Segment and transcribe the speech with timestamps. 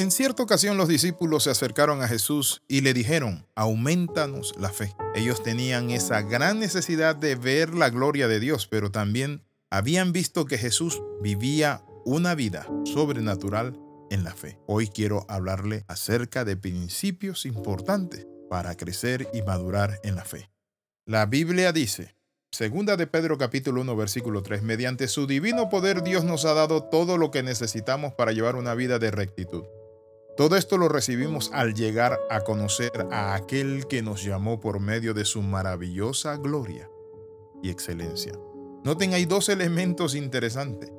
[0.00, 4.96] En cierta ocasión los discípulos se acercaron a Jesús y le dijeron, aumentanos la fe.
[5.14, 10.46] Ellos tenían esa gran necesidad de ver la gloria de Dios, pero también habían visto
[10.46, 13.78] que Jesús vivía una vida sobrenatural
[14.10, 14.58] en la fe.
[14.66, 20.50] Hoy quiero hablarle acerca de principios importantes para crecer y madurar en la fe.
[21.04, 22.16] La Biblia dice,
[22.50, 26.84] Segunda de Pedro capítulo 1 versículo 3, mediante su divino poder Dios nos ha dado
[26.84, 29.64] todo lo que necesitamos para llevar una vida de rectitud.
[30.40, 35.12] Todo esto lo recibimos al llegar a conocer a aquel que nos llamó por medio
[35.12, 36.88] de su maravillosa gloria
[37.62, 38.32] y excelencia.
[38.82, 40.90] Noten, hay dos elementos interesantes,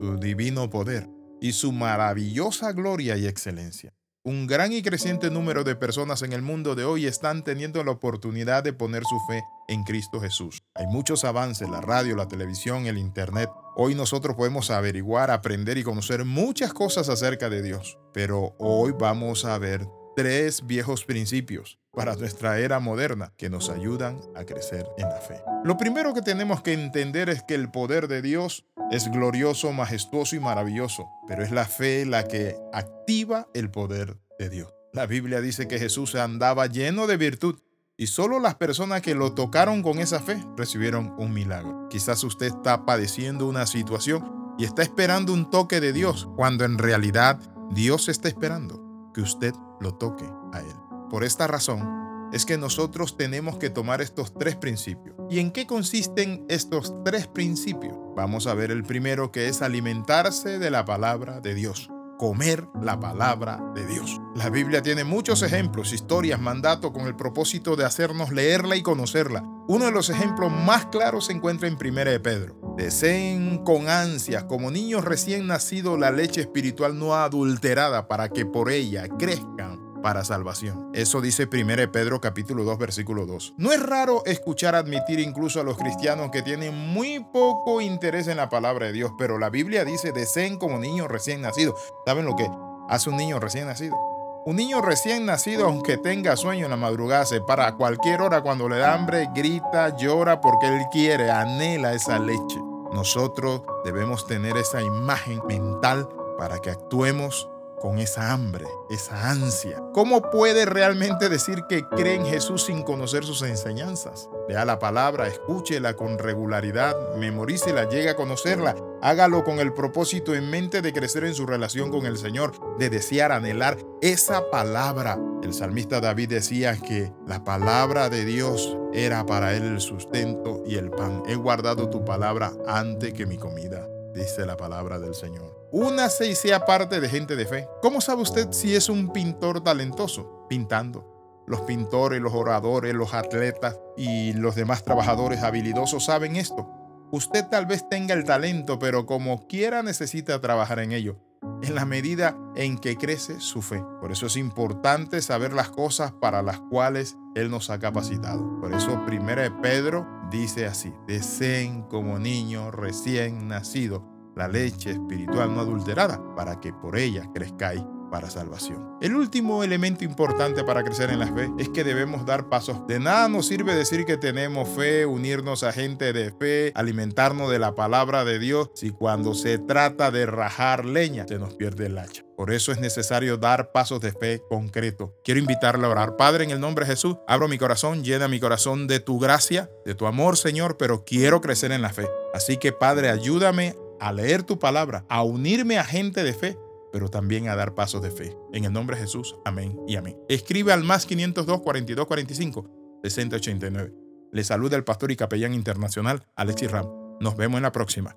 [0.00, 1.06] su divino poder
[1.38, 3.92] y su maravillosa gloria y excelencia.
[4.24, 7.90] Un gran y creciente número de personas en el mundo de hoy están teniendo la
[7.90, 10.62] oportunidad de poner su fe en Cristo Jesús.
[10.74, 13.50] Hay muchos avances, la radio, la televisión, el Internet.
[13.80, 17.96] Hoy nosotros podemos averiguar, aprender y conocer muchas cosas acerca de Dios.
[18.12, 19.86] Pero hoy vamos a ver
[20.16, 25.40] tres viejos principios para nuestra era moderna que nos ayudan a crecer en la fe.
[25.62, 30.34] Lo primero que tenemos que entender es que el poder de Dios es glorioso, majestuoso
[30.34, 34.74] y maravilloso, pero es la fe la que activa el poder de Dios.
[34.92, 37.60] La Biblia dice que Jesús andaba lleno de virtud
[38.00, 41.88] y solo las personas que lo tocaron con esa fe recibieron un milagro.
[41.90, 46.78] Quizás usted está padeciendo una situación y está esperando un toque de Dios, cuando en
[46.78, 47.40] realidad
[47.72, 50.76] Dios está esperando que usted lo toque a Él.
[51.10, 51.98] Por esta razón,
[52.32, 55.16] es que nosotros tenemos que tomar estos tres principios.
[55.28, 57.96] ¿Y en qué consisten estos tres principios?
[58.14, 63.00] Vamos a ver el primero que es alimentarse de la palabra de Dios comer la
[63.00, 64.20] palabra de Dios.
[64.34, 69.44] La Biblia tiene muchos ejemplos, historias, mandatos con el propósito de hacernos leerla y conocerla.
[69.68, 72.74] Uno de los ejemplos más claros se encuentra en 1 de Pedro.
[72.76, 78.70] Deseen con ansias, como niños recién nacidos, la leche espiritual no adulterada para que por
[78.70, 79.67] ella crezcan
[80.02, 80.90] para salvación.
[80.94, 83.54] Eso dice 1 Pedro capítulo 2 versículo 2.
[83.56, 88.36] No es raro escuchar admitir incluso a los cristianos que tienen muy poco interés en
[88.36, 91.74] la palabra de Dios, pero la Biblia dice deseen como niños recién nacidos.
[92.06, 92.48] ¿Saben lo que
[92.88, 93.96] hace un niño recién nacido?
[94.44, 98.40] Un niño recién nacido, aunque tenga sueño en la madrugada, se para a cualquier hora
[98.40, 102.58] cuando le da hambre, grita, llora porque él quiere, anhela esa leche.
[102.92, 106.08] Nosotros debemos tener esa imagen mental
[106.38, 107.50] para que actuemos
[107.80, 109.82] con esa hambre, esa ansia.
[109.92, 114.28] ¿Cómo puede realmente decir que cree en Jesús sin conocer sus enseñanzas?
[114.48, 120.50] Lea la palabra, escúchela con regularidad, memorícela, llegue a conocerla, hágalo con el propósito en
[120.50, 125.18] mente de crecer en su relación con el Señor, de desear, anhelar esa palabra.
[125.42, 130.76] El salmista David decía que la palabra de Dios era para él el sustento y
[130.76, 131.22] el pan.
[131.28, 133.88] He guardado tu palabra antes que mi comida,
[134.18, 135.68] dice la palabra del Señor.
[135.70, 137.68] Únase y sea parte de gente de fe.
[137.80, 140.46] ¿Cómo sabe usted si es un pintor talentoso?
[140.48, 141.44] Pintando.
[141.46, 146.68] Los pintores, los oradores, los atletas y los demás trabajadores habilidosos saben esto.
[147.10, 151.16] Usted tal vez tenga el talento, pero como quiera necesita trabajar en ello,
[151.62, 153.82] en la medida en que crece su fe.
[154.00, 158.60] Por eso es importante saber las cosas para las cuales Él nos ha capacitado.
[158.60, 164.04] Por eso 1 Pedro dice así, deseen como niño recién nacido
[164.36, 168.96] la leche espiritual no adulterada, para que por ella crezcáis para salvación.
[169.00, 172.86] El último elemento importante para crecer en la fe es que debemos dar pasos.
[172.86, 177.58] De nada nos sirve decir que tenemos fe, unirnos a gente de fe, alimentarnos de
[177.58, 181.98] la palabra de Dios, si cuando se trata de rajar leña se nos pierde el
[181.98, 182.24] hacha.
[182.36, 185.14] Por eso es necesario dar pasos de fe concreto.
[185.24, 186.16] Quiero invitarle a orar.
[186.16, 189.68] Padre, en el nombre de Jesús, abro mi corazón, llena mi corazón de tu gracia,
[189.84, 192.06] de tu amor, Señor, pero quiero crecer en la fe.
[192.32, 196.56] Así que, Padre, ayúdame a leer tu palabra, a unirme a gente de fe,
[196.98, 198.36] pero también a dar pasos de fe.
[198.52, 200.16] En el nombre de Jesús, amén y amén.
[200.28, 203.94] Escribe al más 502 42 45 6089.
[204.32, 206.88] Le saluda el pastor y capellán internacional Alexis Ram.
[207.20, 208.16] Nos vemos en la próxima.